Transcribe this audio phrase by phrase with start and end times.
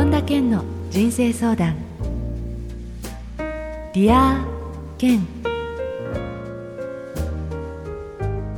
[0.00, 1.76] 本田健の人生相談。
[3.92, 5.20] Dear Ken。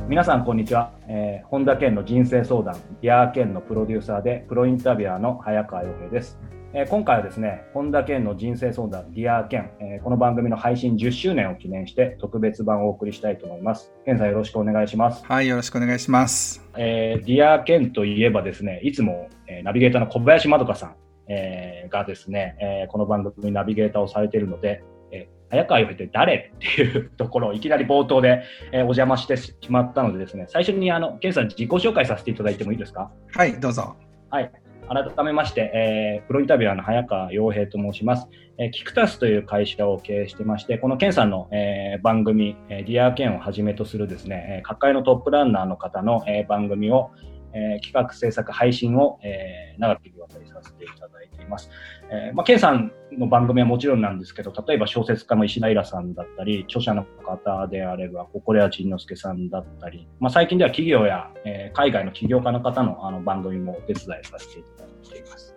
[0.07, 2.77] 皆さんこんにちは、えー、本田健の人生相談。
[3.01, 6.39] Dear Ken のプロデューサーでプロインタビュアーの早川洋平です。
[6.73, 13.91] えー、今回はですね、本田健の人生相談、ディア健、えー、この番組の配信10周年を記念して特別版をお送りしたいと思います。
[14.05, 15.25] 健さんよろしくお願いします。
[15.25, 16.63] はい、よろしくお願いします。
[16.77, 20.95] えー、 Dear Ken といえばですね、いつも、えー、ナビゲーターの小林まどかさん、
[21.27, 33.11] えー、がですね、えー、この番組ナビゲーターをされているので、えー、早川洋平って誰っていうところをいきなり冒頭で、えー、お邪魔してしまったのでですね、最初にあの、健さん自己紹介させていただいてもいいですか？
[33.33, 33.95] はい、どうぞ。
[34.29, 34.51] はい。
[34.89, 38.27] 改めまして、えー、プロインタビュアーの早川洋平と申します。
[38.57, 47.11] えー、キクタスという会社を経営してまして、このケンさんの、えー、番組、えー、ディアケンをはじめとするですね、各界のトップランナーの方の、えー、番組を、
[47.53, 51.69] えー、企画、制作、配信を、えー、長きにわたりさせていただいています。
[52.11, 65.53] えー、まあ、ケンさんの番組はもちろんなんですけど、例えば小説家の石田イラさんだったり、著者の方であれば、心谷仁之助さんだったり、まあ、最近では企業や、えー、海外の起業家の方のあの番組もお手伝いさせていただいています。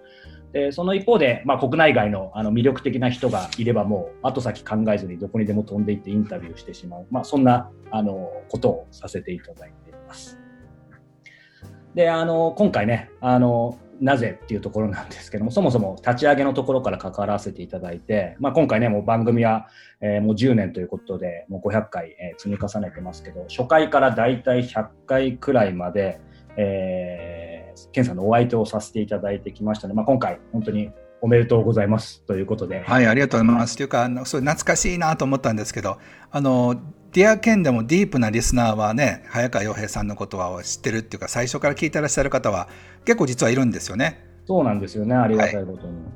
[0.52, 10.45] でその一方で、まあ、国内外のあの魅力的な人がいればもう後先考えずにどこにでも飛んでいってインタビューしてしまう、まあ、そんなあのことをさせていただいています。
[11.96, 19.68] で、あの、今回ね、あの、なぜっていうところなんですけども、そもそも立ち上げのところから関わらせていただいて、まあ、今回ね、もう番組は、
[20.02, 26.20] えー、もう10年ということで、もう500回、えー、積み重ねてますけど、初回からだいたい100回くらいまで、
[26.58, 30.90] えー、ケンさんのお相手をさせていただいてきましたので、まあ、今回、本当に
[31.22, 32.80] おめでとうございますということで。
[32.80, 33.74] はい、ありがとうございます。
[33.74, 35.96] というか、あの、そう懐かしいなと思ったんですけど、
[36.30, 36.76] あの、
[37.16, 42.68] ディアケンでもディープなリスナーはね、早川洋平さんのことは知ってるっていうか、最初から聞いてらっしゃる方は
[43.06, 44.22] 結構実はいるんですよね。
[44.46, 45.94] そうなんですよね、ありがたいことに。
[45.94, 46.12] はい、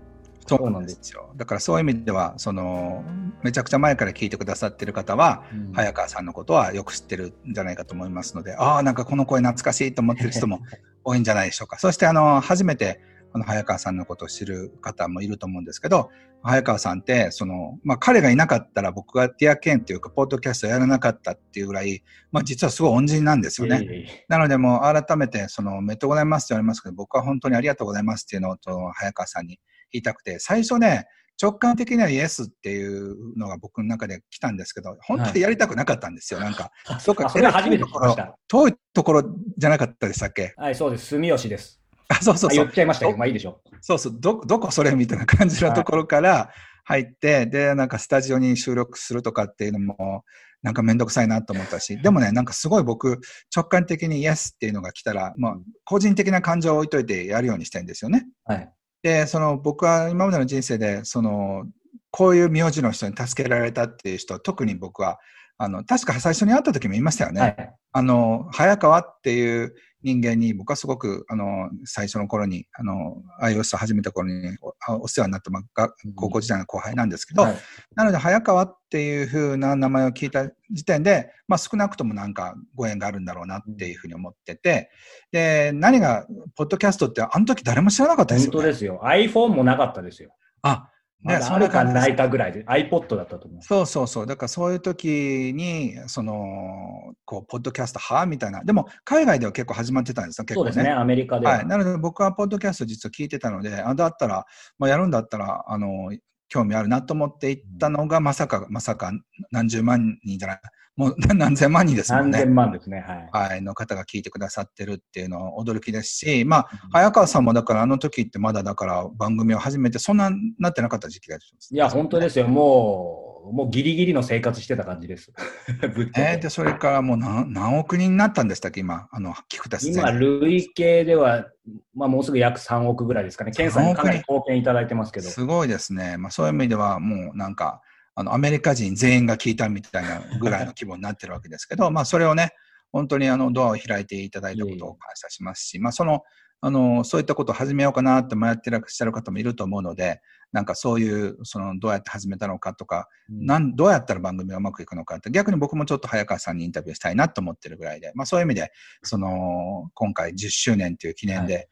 [0.46, 1.30] そうなんですよ。
[1.36, 3.02] だからそういう意味では、その、
[3.42, 10.60] めちゃくちゃ前から聞いてくださってる方は、うん、早川さんのことはよく知ってるんじゃないかと思いますので、ああ、なんかこの声懐かしいと思ってる人も
[11.02, 11.78] 多いんじゃないでしょうか。
[11.78, 13.00] そして、あの、初めて
[13.32, 16.10] この早川さんのことを知る方もいると思うんですけど、
[16.42, 22.02] 早川さんって、その、まあ、彼がいなかったら僕がディアケンっていうか、ポッドキャストやらなかったっていうぐらい、
[22.32, 24.24] まあ、実はすごい恩人なんですよね。
[24.28, 28.56] なので、もう改めて、その、めっとうございますって言われますけど、僕は本当にありがとうございますっていうのを、
[28.92, 29.60] 早川さんに
[29.92, 31.06] 言いたくて、最初ね、
[31.42, 36.70] 直感的にはイエスっていうのが僕の中で来たんですけど、本当にやりたくなかったんですよ、はい、なんか。
[36.98, 38.36] そっか、それは初めて聞きました。
[38.46, 39.22] 遠いところ
[39.56, 40.52] じゃなかったでしたっけ？
[40.58, 41.06] はい、そうです。
[41.06, 41.79] 住吉です。
[42.10, 42.64] あそうそうそう。
[42.64, 43.76] 言っちゃいましたけど、まあいいでしょう。
[43.80, 46.50] そうそう、ど、どこそれみたいな感じのところから
[46.84, 50.24] 入って、はい、で、なんかスタジオに収録するとかっていうのも、
[50.62, 53.20] なんかめんどくさいなと思ったし、でもね、なんかすごい僕、
[53.54, 58.26] 直感的にイエスっていうのが来たら、まあ、個人的な感情を置いといてやるようにしたいんですよね。
[58.44, 58.70] はい。
[59.02, 61.64] で、その僕は今までの人生で、その、
[62.10, 65.18] こういう名字の人に助けられたっていう人、特に僕は、
[65.62, 67.40] あの、確か最初に会った時も言いましたよね。
[67.40, 74.56] はい、あの、早川っていう人間に僕はすごく、あの、最初の頃に、あの、iOS を始めた頃に
[74.88, 77.56] お世話になった、まあ、高校時代の後輩なんですけど、はい、
[77.94, 84.88] なので、早川っていうふうな名前を聞いた時点で、まあ、少なくともなんかご縁があるんだろうなっていうふうに思ってて、
[85.30, 86.26] で、何が、
[86.56, 88.56] ポッドキャストって、あの時誰も知らなかったですよ、ね。
[88.56, 89.02] 本当ですよ。
[89.04, 90.34] iPhone もなかったですよ。
[90.62, 90.88] あ、
[91.22, 93.62] ね、それかないかぐらいで、iPod だったと思う。
[93.62, 94.26] そうそうそう。
[94.26, 98.64] だからそういう時に、その、こう、ポッドキャストはみたいな。
[98.64, 101.52] でも、海外では結構始まってたんですよ、結構、ね、そうですね、アメリカでは。
[101.52, 101.66] はい。
[101.66, 104.46] なので、僕はポッドキャスト実は聞いてたので、あ、だったら、
[104.78, 106.10] まあ、やるんだったら、あの、
[106.48, 109.12] 興味あるなと思って行ったのが、まさか、まさか
[109.50, 110.60] 何十万人じゃない、
[111.00, 112.32] もう何千万人ですもんね。
[112.32, 113.00] 何千万ですね。
[113.32, 113.50] はい。
[113.50, 113.62] はい。
[113.62, 121.74] の方が聞いてくださってるっていうのは驚きですし、まあ、早川さんもだからあの時ってまだだから番組を始めてそんななってなかった時期だします。
[121.74, 122.48] いや、本当ですよ。
[122.48, 125.32] もう、もうギリギリの生活してた感じです。
[126.18, 131.46] えー、で、それからもう何何億人になったんでしたっけ、今、あの、聞くた今、累計では、
[131.94, 133.52] まあ、もうすぐ約3億ぐらいですかね。
[133.52, 135.30] 検査にかなり貢献いただいてますけど。
[135.30, 136.18] すごいですね。
[136.18, 137.80] まあ、そういう意味では、もうなんか、
[138.20, 142.52] あの、アメリカ人全員が聞いたみたいなぐらいの規模になってるわけですけど、まあ、それをね、
[142.92, 146.22] 本当にあの、ドアを開いていただいたことを感謝しますし、まあ、その、
[146.62, 150.20] あの、そういったことを始めようかなって迷ってらっしゃる方もいると思うので、
[150.52, 158.72] なんかそういう、その、どうやって始めたのかとか、うん、なんどうやったら番組がうまくいくのかって、逆に僕もちょっと早川さんにインタビューしたいなと思ってるぐらいで、まあそういう意味で、
[159.02, 161.68] その、今回10周年という記念で、はい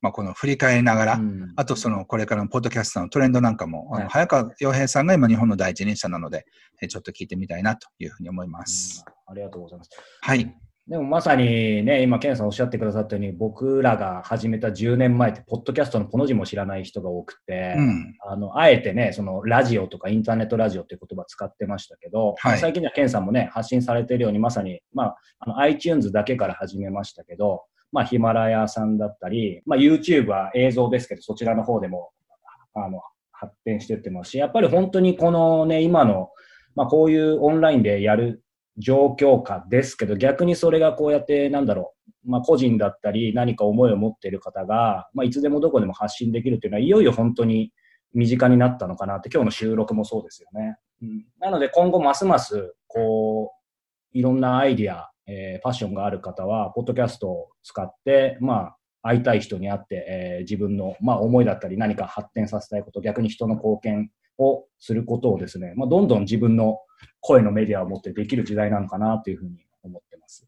[0.00, 6.46] まあ、この振り返りながら、うん、あとそのこれからのポッドキャストのトレンドなんかも、はい、早川洋平さんが今日本の第一人者なので、
[6.82, 9.90] えちょっと聞いてみたいなというふうに思います、うん、ありがとうございます。
[10.22, 10.54] はい。
[10.90, 32.10] でもまさにね、今、ケンさんおっしゃってくださったように、僕らが始めた10年前って、ポッドキャストのこの字も知らない人が多くて、うん、あの、あえてね、そのラジオとかインターネットラジオっていう言葉使ってましたけど、はい、最近ではケンさんもね、発信されているように、まさに、まあ、あの iTunes だけから始めましたけど、まあ、ヒマラヤさんだったり、まあ、YouTube は映像ですけど、そちらの方でも、
[32.74, 33.00] あの、
[33.32, 36.30] 発展していってますし、やっぱり本当にこのね、今の、
[36.74, 38.42] まあ、こういうオンラインでやる
[38.76, 41.94] 状況下ですけど、逆にそれがこうやって、なんだろ
[42.24, 47.72] う、まあ、個人だったり、何か思いを持っている方が、まあ、いつでもどこでも発信できるっていうのは、いよいよ本当に
[48.14, 50.76] 身近になったのかなって、今日の収録もそうですよね。
[51.02, 53.52] うん、なので、今後ますます、こ
[54.14, 66.78] う、いろんなアイディア、えー、パッションがある方は、ポッドキャストを使って、まあ、会いたい人に会って、えー、自分の、まあ、思いだったり何か発展させたいこと、逆に人の貢献をすることをですね、まあ、どんどん自分の
[67.20, 70.46] 声のメディアを持ってできる時代なのかなというふうに思ってます。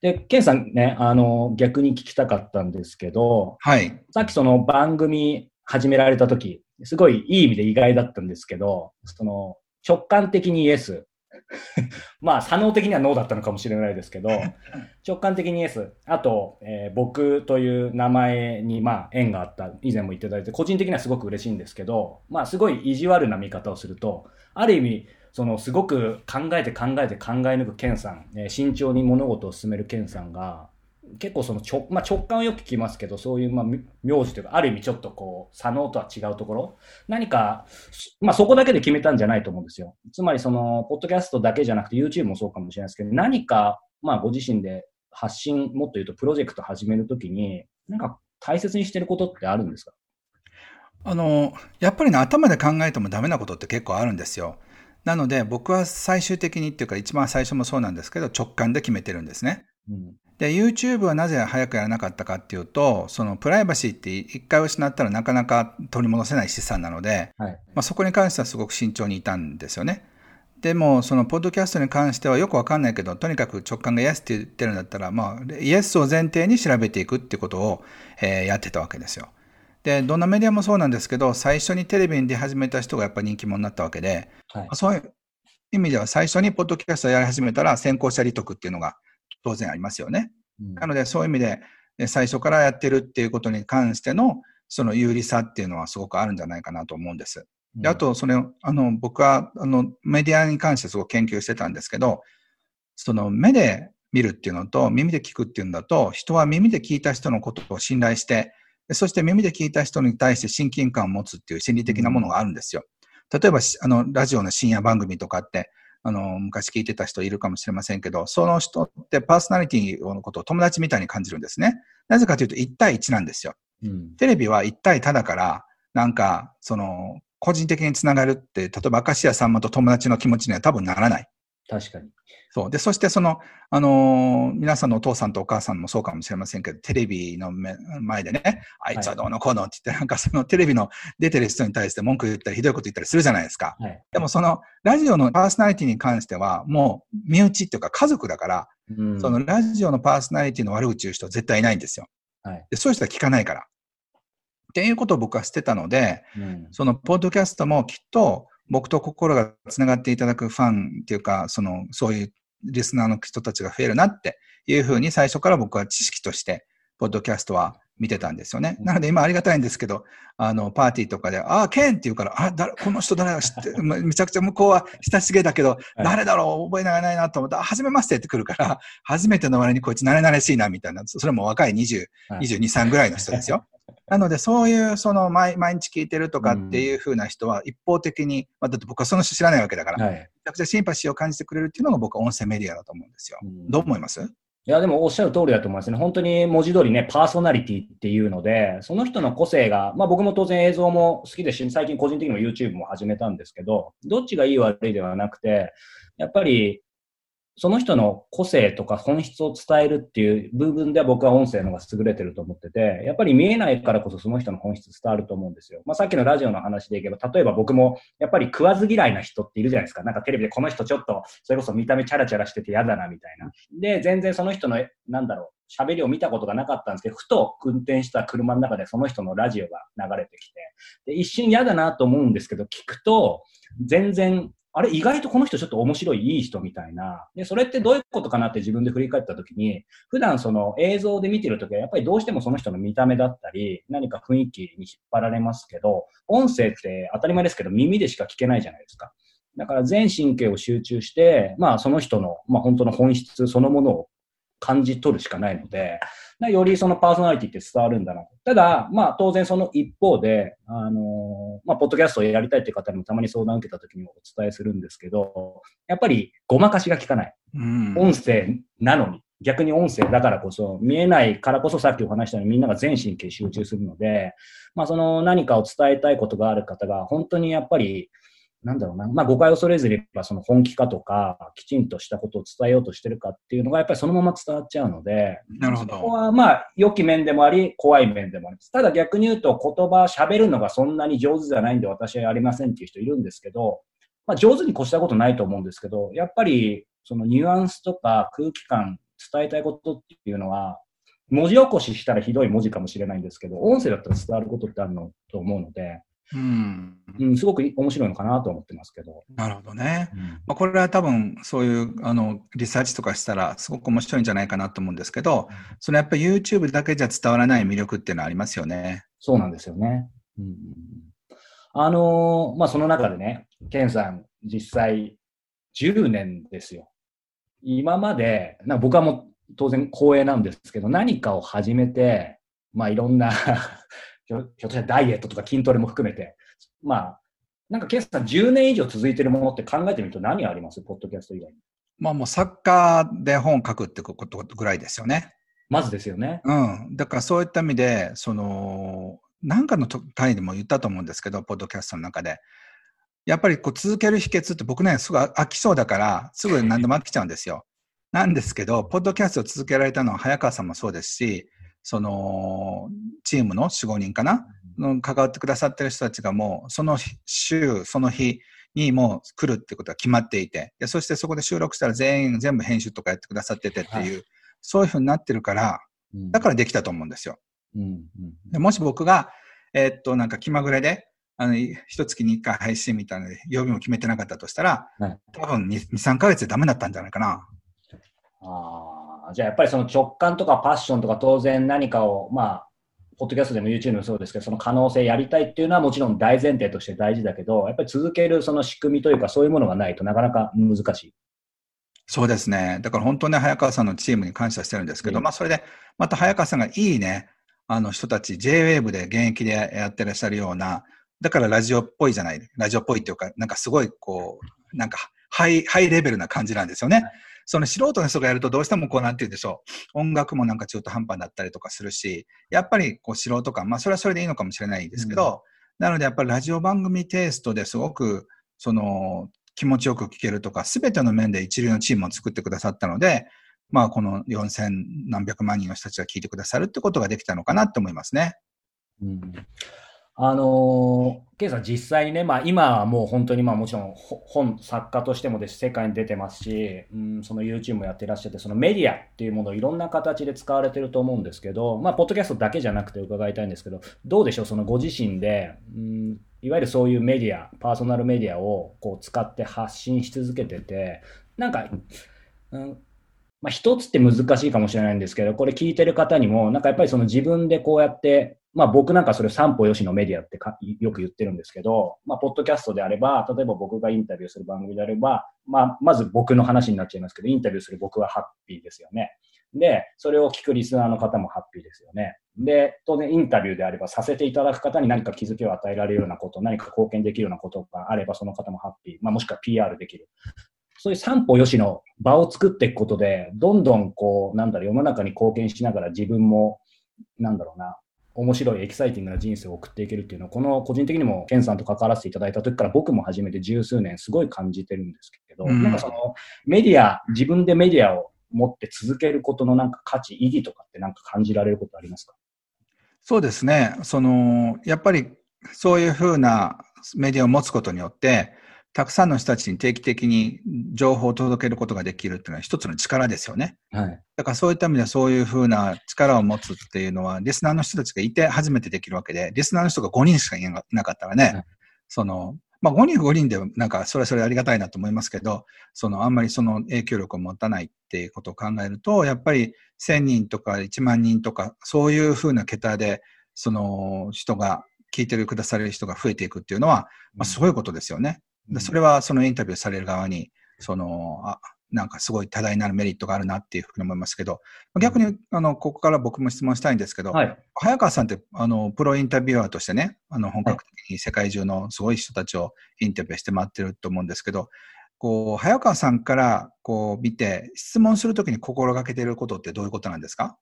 [0.00, 4.02] で、ケンさんね、あの、逆に聞きたかったんですけど、はい。
[4.10, 9.56] さっきその番組始められた時、すごいいい意味で意外だったんですけど、その
[9.86, 11.06] 直感的にイエス、
[12.20, 14.28] まあ、作能的にはノーだったのかもしれないですけど、
[15.06, 15.92] 直感的にイエス。
[16.06, 30.68] あと、えー、僕という名前に、まあ、縁があった、以前も言っていただいて、個人的にはすごく嬉しいんですけど、まあ、すごい意地悪な見方をすると、ある意味、その、すごく考えて考えて考え抜くケンさん、えー、慎重に物事を進めるケンさんが、
[31.18, 36.78] 結構その直,、まあ、直感はよく聞きますけど、そういう、まあ、名字というか、ある意味ちょっとこう、左脳とは違うところ、
[37.08, 37.66] 何か、
[38.20, 39.96] まあ、そこだけで決めたんじゃないと思うんですよ。
[40.12, 49.92] つまりその、ポッドキャストだけじゃなくて YouTube もそうかもしれないですけど、何か、まあ、ご自身で発信、もっと言うとプロジェクト始めるときに、なんか大切にしてることってあるんですか？
[51.04, 54.56] あの、やっぱりね、頭で考えてもダメなことって結構あるんですよ。
[55.04, 59.66] なので、僕は最終的にっていうか、一番最初もそうなんですけど、直感で決めてるんですね。
[59.88, 70.04] うん、で、YouTube はなぜ早くやらなかったかっていうと、そのプライバシーって一回失ったらなかなか取り戻せない資産なので、はい、まあ、そこに関してはすごく慎重にいたんですよね。
[70.60, 77.84] でも、そのポッドキャストに関してはよくわかんないけど、とにかく直感がイエスって言ってるんだったら、まあ、イエスを前提に調べていくっていうことを、
[78.20, 79.28] えー、やってたわけですよ。
[79.82, 85.14] で、どんなメディアもそうなんですけど、最初にテレビに出始めた人がやっぱり人気者になったわけで、はい、そういう
[85.70, 88.96] 意味では最初にポッドキャストをやり始めたら先行者利得っていうのが
[89.44, 90.32] 当然ありますよね。
[90.74, 91.60] なので、そういう意味で、
[92.08, 97.46] 最初からやってるっていうことに関しての、その有利さっていうのはすごくあるんじゃないかなと思うんです。
[97.76, 102.22] であと、それ、あの、僕は、あの、メディアに関してすごく研究してたんですけど、
[102.96, 108.52] その目で見るっていうのと耳で聞くっていうんだと、人は耳で聞いた人のことを信頼して、
[108.92, 112.84] そして耳で聞いた人に対して親近感を持つっていう心理的なものがあるんですよ。
[113.32, 115.70] 例えば、あの、ラジオの深夜番組とかって、
[116.06, 121.74] あの、昔聞いてた人いるかもしれませんけど、その人ってパーソナリティのことを友達みたいに感じるんですね。
[122.08, 123.54] なぜかというと1対1なんですよ。
[123.82, 125.64] うん、テレビは1対他だから、
[125.94, 131.26] なんか、その、個人的につながるって、例えば明石家さんまと友達の気持ちには多分ならない。
[131.68, 132.10] 確かに。
[132.50, 132.70] そう。
[132.70, 133.38] で、そしてその、
[133.70, 143.76] あのー、皆さんのお父さんとお母さんもそうかもしれませんけど、テレビの前でね、あいつはどうのこうのって言って、なんかそのテレビの出てる人に対して文句言ったり、ひどいこと言ったりするじゃないですか。
[143.80, 152.06] はい、でもその、ラジオのパーソナリティに関しては、もう身内っていうか家族だから、うん、そのラジオのパーソナリティの悪口言う人は絶対いないんですよ。
[152.42, 153.60] はい、でそういう人は聞かないから。
[153.60, 153.62] っ
[154.74, 162.32] ていうことを僕は捨てたので、うん、そのポッドキャストもきっと僕と心が繋がっていただくファンっていうか、その、そういう
[162.64, 166.66] リスナーの人たちが増えるなっていうふうに最初から僕は知識として、
[166.98, 168.76] ポッドキャストは見てたんですよね。
[168.80, 170.04] なので今ありがたいんですけど、
[170.36, 173.40] あの、パーティーとかで、ああ、ケンって言うから、あ、だこの人誰だ？
[173.40, 176.70] 知って、 めちゃくちゃ向こうは親しげだけど、誰だろう？
[176.70, 182.06] 覚えながらないなと思ったら、はじめましてって来るから、初めての割にこいつ慣れ慣れしいなみたいな、それも若い20、
[182.40, 183.64] 22、3ぐらいの人ですよ。
[184.06, 193.38] なので、そういう、その毎、毎日聞いてるとかっていうふうな人は、一方的に、まあ、だって僕はその人知らないわけだから、はい、めちゃくちゃシンパシーを感じてくれるっていうのが僕は音声メディアだと思うんですよ。
[193.42, 194.20] うん、どう思います？
[194.66, 195.98] いや、でもおっしゃる通りだと思いますね。
[195.98, 205.72] 本当に文字通りね、パーソナリティっていうので、その人の個性が、まあ僕も当然映像も好きですし、最近個人的にも YouTube も始めたんですけど、どっちがいい悪いではなくて、
[206.16, 206.80] やっぱり
[207.56, 215.82] その人の個性とか本質を伝えるっていう部分では僕は音声の方が優れてると思ってて、やっぱり見えないからこそその人の本質伝わると思うんですよ。
[215.86, 220.02] まあさっきのラジオの話でいけば、例えば僕もやっぱり食わず嫌いな人っているじゃないですか。
[220.02, 223.50] なんかテレビでこの人ちょっと、それこそ見た目チャラチャラしてて嫌だなみたいな。
[223.80, 230.54] で、全然その人の、なんだろう、喋りを見たことがなかったんですけど、ふと運転した車の中でその人のラジオが流れてきて、
[231.06, 233.44] で一瞬嫌だなと思うんですけど、聞くと、
[233.84, 237.28] 全然あれ、意外とこの人ちょっと面白い、いい人みたいな。
[237.36, 249.12] で、それってどういうことかなって自分で振り返った時に、普段その映像で見てるときは、やっぱりどうしてもその人の見た目だったり、何か雰囲気に引っ張られますけど、音声って当たり前ですけど、耳でしか聞けないじゃないですか。
[249.56, 254.08] だから全神経を集中して、まあその人の、まあ本当の本質そのものを
[254.64, 256.00] 感じ取るしかないので、
[256.40, 258.28] よりそのパーソナリティって伝わるんだなと。
[258.44, 267.34] ただ、まあ当然その一方で、あのまあポッドキャストをやりたいっていう方にもたまに相談を受けた時にもお伝えするんですけど、やっぱりごまかしが効かない。
[267.56, 269.20] うん、音声なのに。
[269.42, 274.32] 逆に音声だからこそ、見えないからこそさっきお話したようにみんなが全神経集中するので、
[274.74, 278.10] まあその何かを伝えたいことがある方が本当にやっぱり
[278.64, 285.96] なんだろうな、まあ、誤解を恐れずにその本気かとか、きちんとしたことを伝えようとしてるかっていうのが、やっぱりそのまま伝わっちゃうので、なるほど。
[285.96, 288.72] そこはまあ、良き面でもあり、怖い面でもあります。
[288.72, 293.82] ただ逆に言うと、言葉、喋るのがそんなに上手じゃないんで、私はやりませんっていう人いるんですけど、
[294.26, 298.98] まあ、上手に越したことないと思うんですけど、やっぱり、そのニュアンスとか空気感、
[299.32, 300.80] 伝えたいことっていうのは、
[301.30, 306.00] 文字起こししたらひどい文字かもしれないんですけど、音声だったら伝わることってあるのと思うので、
[306.32, 309.24] うん、うん、すごく面白いのかなと思ってますけど。
[309.36, 310.10] なるほどね。
[310.14, 315.48] うん、まあ、これは多分そういうあのリサーチとかしたらすごく面白いんじゃないかなと思うんですけど、
[315.80, 319.04] そのやっぱり YouTube だけじゃ伝わらない魅力っていうのはありますよね。
[319.20, 320.08] そうなんですよね。
[320.38, 320.56] うん、
[321.74, 325.16] あのー、まあその中でね、ケンさん実際
[325.78, 326.88] 10年ですよ。
[327.62, 332.38] 今まで、な僕はもう当然光栄なんですけど、何かを始めて、
[332.72, 333.30] まあいろんな
[334.26, 336.36] ひょっとしたらダイエットとか筋トレも含めて、
[336.82, 337.20] まあ、
[337.70, 340.82] なんか、ケンさん10年以上続いてるものって考えてみると何あります？
[340.82, 341.58] ポッドキャスト以外に。
[341.98, 345.32] まあもう作家で本書くってことぐらいですよね。
[345.70, 346.42] まずですよね。
[346.44, 346.96] うん。
[346.96, 352.38] だからそういった意味で、その、なんかの単位でも言ったと思うんですけど、ポッドキャストの中で。
[353.24, 357.64] やっぱりこう続ける秘訣って僕ね、すぐ飽きそうだから、すぐ何でも飽きちゃうんですよ。
[358.12, 361.48] なんですけど、ポッドキャストを続けられたのは早川さんもそうですし、
[361.84, 362.88] その、
[363.24, 364.46] チームの4、5人かな、
[364.78, 368.40] の関わってくださってる人たちがもう、その週、その日
[368.74, 374.24] にもう来るってことが決まっていて、でそしてそこで収録したら全員、全部編集とかやってくださっててっていう、はい、
[374.62, 375.78] そういうふうになってるから、
[376.30, 377.38] だからできたと思うんですよ。
[377.76, 378.02] うんうん、
[378.50, 379.30] でもし僕が、
[379.74, 387.46] えー、っと、なんか気まぐれで、あの、一月に一回配信みたいな曜日も決めてなかったとしたら、はい、多分2、3ヶ月でダメだったんじゃないかな。
[388.40, 388.93] ああ。
[389.32, 392.68] じゃあやっぱりその直感とかパッションとか当然何かを、まあ、
[393.18, 401.14] ポッドキャストでも YouTube もそうですけど、その可能性やりたいっていうのはもちろん大前提として大事だけど、やっぱり続けるその仕組みというかそういうものがないとなかなか難しい。
[402.06, 402.80] そうですね。
[402.82, 405.62] だから本当に早川さんのチームに感謝してるんですけど、うん、まあそれで、
[405.96, 407.28] また早川さんがいいね、
[407.66, 410.84] あの人たち、JWAVE で現役でやってらっしゃるような、
[411.20, 414.38] だからラジオっぽいじゃない、ラジオっぽいっていうか、なんかすごいこ
[414.72, 414.98] う、なんか
[415.30, 417.04] ハイ、ハイレベルな感じなんですよね。
[417.46, 419.62] その素人の人がやるとどうしてもこうなんて言うんでしょ
[419.94, 419.98] う。
[420.00, 425.42] 音楽もなんか中途半端だったりとかするし、やっぱりこう素人感、まあそれはそれでいいのかもしれないですけど、
[425.78, 428.26] うん、なのでやっぱりラジオ番組テイストですごく、
[428.58, 433.26] その気持ちよく聞けるとか、すべての面で一流のチームを作ってくださったので、
[433.70, 434.70] まあこの4000
[435.06, 438.34] 何百万人の人たちが聞いてくださるってことができたのかなって思いますね。
[439.02, 439.32] うん
[440.16, 461.02] あのー、ケイさん実際にね、まあ今はもう本当にまあもちろん本作家としてもです世界に出てますし、うん、その YouTube もやってらっしゃって、そのメディアっていうものをいろんな形で使われてると思うんですけど、まあポッドキャストだけじゃなくて伺いたいんですけど、どうでしょうそのご自身で、うん、いわゆるそういうメディア、パーソナルメディアをこう使って発信し続けてて、
[461.36, 461.68] なんか、
[462.52, 462.78] うん
[463.42, 479.10] まあ、一つって難しいかもしれないんですけど、これ聞いてる方にも、なんかやっぱりその自分でこうやってまあ僕なんかそれ三歩よしのメディアってかよく言ってるんですけど、まあポッドキャストであれば、例えば僕がインタビューする番組であれば、まあまず僕の話になっちゃいますけど、インタビューする僕はハッピーですよね。
[479.54, 482.16] で、それを聞くリスナーの方もハッピーですよね。
[482.36, 490.08] で、当然インタビューであればさせていただく方に何か気づきを与えられるようなこと、何か貢献できるようなことがあればその方もハッピー、まあもしくは PR できる。
[490.78, 496.58] そういう三歩よしの場を作っていくことで、どんどんこう、なんだろう、世の中に貢献しながら自分も、
[497.18, 497.76] なんだろうな、
[498.14, 506.14] 面白いエキサイティングな人生を送っていけるっていうのは、この個人的にもケンさんと関わらせていただいた時から僕も始めて十数年すごい感じてるんですけど、うん、なんかその
[506.46, 512.14] メディア、自分でメディアを持って続けることのなんか価値、意義とかってなんか感じられることありますか？
[513.02, 513.76] そうですね。
[513.82, 515.08] その、やっぱり
[515.52, 516.58] そういうふうな
[516.96, 518.32] メディアを持つことによって、
[518.74, 520.40] たくさんの人たちに定期的に
[520.72, 523.56] 情報を届けることができるっていうのは一つの力ですよね。
[523.70, 524.02] はい。
[524.16, 531.44] だからそういった意味ではそういうふうな力を持つっていうのは、リスナーの人たちがいて初めてできるわけで、リスナーの人が5人しかいなかったらね、はい、
[531.88, 543.02] その、まあ5人5人でなんかそれはそれありがたいなと思いますけど、そのあんまりその影響力を持たないっていうことを考えると、やっぱり1000人とか1万人とか、そういうふうな桁で、
[543.36, 544.64] その人が、
[544.94, 548.20] 聞いてるくだされる人が増えていくっていうのは、まあすごいことですよね。
[548.48, 551.40] でそれはそのインタビューされる側に、その、あ
[551.72, 554.40] なんかすごい多大なるメリットがあるなっていうふうに思いますけど、
[554.80, 557.36] 逆に、あの、ここから僕も質問したいんですけど、はい。
[557.54, 564.50] 早川さんって、あの、プロインタビュアーとしてね、あの、本格的に世界中のすごい人たちをインタビューして回ってると思うんですけど、
[564.98, 570.38] こう、早川さんから、こう、見て、質問するときに心がけていることってどういうことなんですか？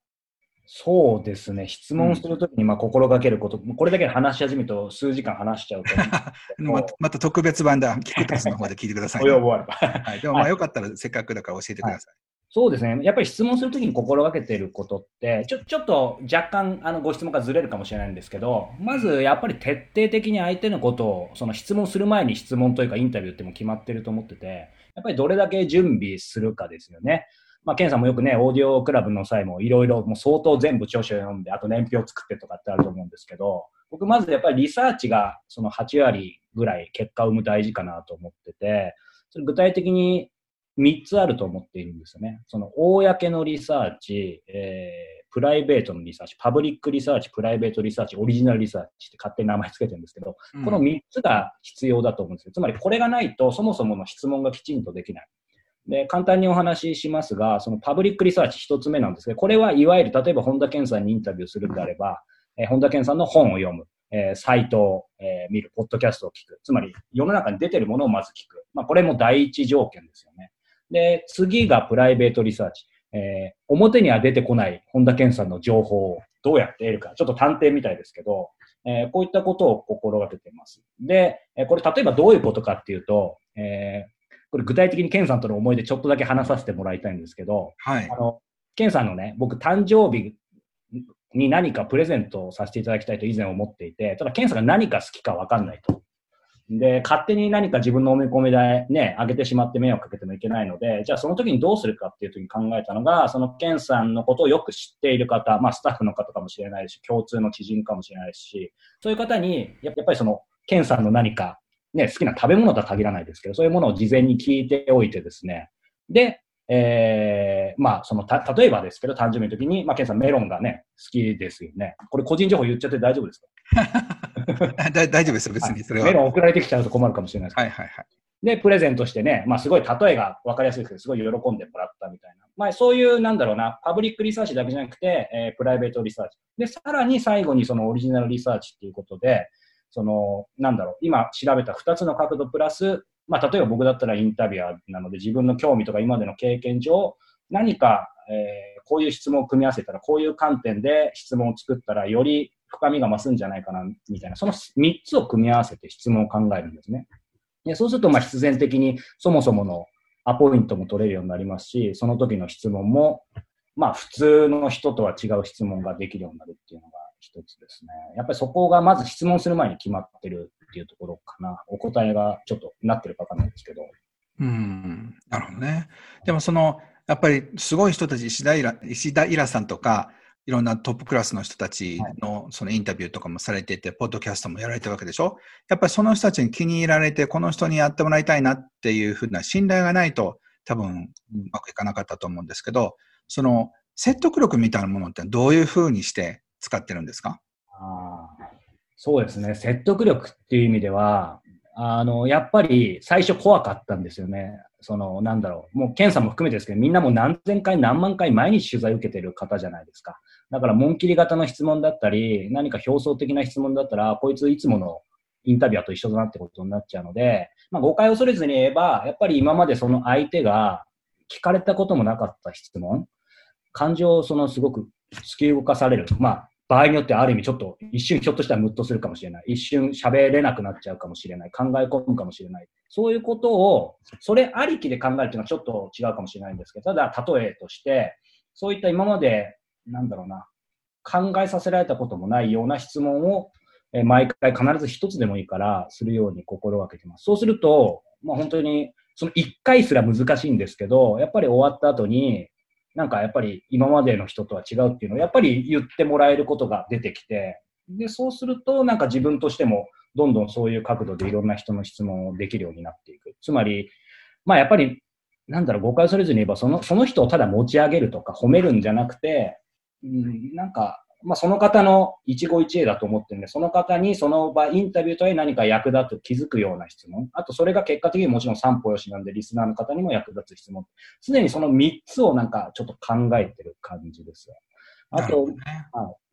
[0.66, 1.68] そうですね。
[1.68, 5.90] 質問するときにまあ心がけること、これだけ話し始めると数時間話しちゃうと
[6.62, 9.74] またまた特別版だ、キクタスの方で聞いてください、 お要望あれば。
[9.74, 12.14] はい、でもまあよかったらせっかくだから教えてください。
[12.54, 12.98] そうですね。
[13.02, 27.26] やっぱり質問するときに心がけていることって、ちょちょっと若干あのご質問がずれるかもしれないんですけど、まずやっぱり徹底的に相手のことを、その質問する前に質問というかインタビューってもう決まってると思ってて、やっぱりどれだけ準備するかですよね。
[27.64, 38.94] まあ、ケンさんもよくね、オーディオクラブの際もいろいろもう相当全部調書を読んで、あと年表を作ってとかってあると思うんですけど、僕まずやっぱりリサーチがその8割ぐらい結果を生む大事かなと思ってて、
[39.30, 40.30] それ具体的に
[40.78, 42.42] 3つあると思っているんですよね。
[42.48, 52.52] その、公のリサーチ、えー、プライベートのリサーチ、パブリックリサーチ、プライベートリサーチ、オリジナルリサーチって勝手に名前つけてるんですけど、この3つが必要だと思うんですよ。
[52.52, 55.28] つまりこれがないと、そもそもの質問がきちんとできない。
[55.86, 62.22] で、簡単にお話ししますが、そのパブリックリサーチ一つ目なんですけど、これはいわゆる、例えば本田健さんにインタビューするんであれば、
[62.56, 66.60] えー本田健さんの本を読む、えーサイトを、えー見る、ポッドキャストを聞く。
[66.62, 68.64] つまり、世の中に出てるものをまず聞く。
[68.74, 70.52] まあ、これも第一条件ですよね。
[70.90, 72.86] で、次がプライベートリサーチ。
[73.12, 77.14] えー表には出てこない本田健さんの情報をどうやって得るか。
[77.16, 78.50] ちょっと探偵みたいですけど、
[78.84, 80.82] えーこういったことを心がけています。
[81.00, 84.21] で、えこれ例えばどういうことかっていうと、えー
[84.52, 88.16] これ具体的に健さんとの思い出ちょっとだけ話させてもらいたいんですけど、はいあ。
[88.16, 88.40] の、
[88.76, 90.34] ケンさんのね、僕誕生日
[91.32, 96.02] に何かプレゼントをさせていただきたいと以前思っていて、ただケンさんが何か好きかわかんないと。
[96.68, 111.58] で、勝手に何か自分の思い込みでね、上げてしまって迷惑かけてもいけないので、じゃあその時にどうするかっていう時に考えたのが、そのケンさんのことをよく知っている方、まあスタッフの方かもしれないし、共通の知人かもしれないし、そういう方に、ややっぱりその、ケンさんの何か、
[111.94, 115.70] ね、好きな食べ物とは限らないですけど、そういうものを事前に聞いておいてですね、
[116.08, 121.96] で、えー、まあ、その、た、例えばですけど、誕生日の時に、まあ、ケンさんメロンがね、好きですよね。
[122.10, 123.48] これ個人情報言っちゃって大丈夫ですか？
[124.90, 126.06] だ大丈夫ですよ、別にそれは。
[126.06, 128.06] メロン送られてきちゃうと困るかもしれないですけどはいはいはい。
[128.44, 132.46] で、プレゼントしてね、まあすごい例えが分かりやすいですけど、すごい喜んでもらったみたいな。
[132.56, 136.38] まあそういう、なんだろうな、パブリックリサーチだけじゃなくて、えープライベートリサーチ。
[136.58, 139.48] で、さらに最後にそのオリジナルリサーチっていうことで、
[139.92, 147.16] その、なんだろう、今調べた2つの角度プラス、まあ例えば僕だったらインタビュアーなので、自分の興味とか今までの経験上、
[147.50, 157.06] 何か、えーこういう質問を組み合わせたら、こういう観点で質問を作ったら、より深みが増すんじゃないかな、みたいな、その3つを組み合わせて質問を考えるんですね。
[157.64, 159.86] でそうすると、まあ、必然的にそもそもの
[160.24, 163.22] アポイントも取れるようになりますし、その時の質問も、
[163.76, 167.92] まあ、普通の人とは違う質問ができるようになるっていうのが一つですね。
[168.16, 171.62] やっぱりそこがまず質問する前に決まってるっていうところかな。
[171.68, 173.82] お答えがちょっとなってるかわかんないですけど。
[174.40, 175.88] うん、なるほどね。
[176.26, 180.10] でもその、やっぱりすごい人たち、石田イラ石田イラさんとか、
[180.44, 185.36] いろんなトップクラスの人たちのそのインタビューとかもされていて、ポッドキャストもやられてるわけでしょ？
[185.68, 192.96] やっぱりその人たちに気に入られて、この人にやってもらいたいなっていうふうな信頼がないと、多分うまくいかなかったと思うんですけど、
[193.28, 197.38] その説得力みたいなものってどういうふうにして使ってるんですか？
[197.78, 198.28] あ
[198.96, 199.54] そうですね。
[199.54, 201.40] 説得力っていう意味では、
[201.74, 204.58] あの、やっぱり最初怖かったんですよね。
[204.80, 205.78] その、なんだろう。
[205.78, 210.20] もう、ケンさんも含めてですけど、みんなもう何千回何万回毎日取材受けてる方じゃないですか。
[210.50, 215.00] だから、紋切り型の質問だったり、何か表層的な質問だったら、こいついつもの
[215.44, 220.84] インタビュアーと一緒だなってことになっちゃうので、まあ、誤解を恐れずに言えば、やっぱり今までその相手が
[221.32, 223.06] 聞かれたこともなかった質問、
[223.72, 226.06] 感情をそのすごく突き動かされる。
[226.18, 229.44] まあ、場合によってある意味ちょっと一瞬ひょっとしたらムッとするかもしれない。
[229.46, 231.50] 一瞬喋れなくなっちゃうかもしれない。
[231.50, 232.68] 考え込むかもしれない。
[232.88, 238.16] そういうことを、それありきで考えるっていうのはちょっと違うかもしれないんですけど、ただ例えとして、
[238.54, 239.54] そういった今まで、
[239.86, 240.46] なんだろうな、
[241.02, 243.50] 考えさせられたこともないような質問を、
[243.92, 247.24] え毎回必ず一つでもいいからするように心がけてます。
[247.24, 252.48] そうすると、まあ本当に、その一回すら難しいんですけど、やっぱり終わった後に、
[252.94, 263.34] なんかやっぱり今までの人とは違うっていうのをやっぱり言ってもらえることが出てきて、で、そうするとなんか自分としてもどんどんそういう角度でいろんな人の質問をできるようになっていく。
[263.40, 263.90] つまり、
[264.44, 265.02] まあやっぱり、
[265.48, 269.58] なんだろう、誤解されずに言えば、その、その人をただ持ち上げるとか褒めるんじゃなくて、
[270.02, 277.28] うん、なんか、まあその方の一期一会だと思ってるんで、その方にその場、インタビューとは何か役立つ、気づくような質問。
[277.32, 280.86] あとそれが結果的にもちろん三歩よしなんで、リスナーの方にも役立つ質問。
[281.20, 284.56] 常にその三つをなんかちょっと考えてる感じですよ。
[285.10, 285.54] あと、ね、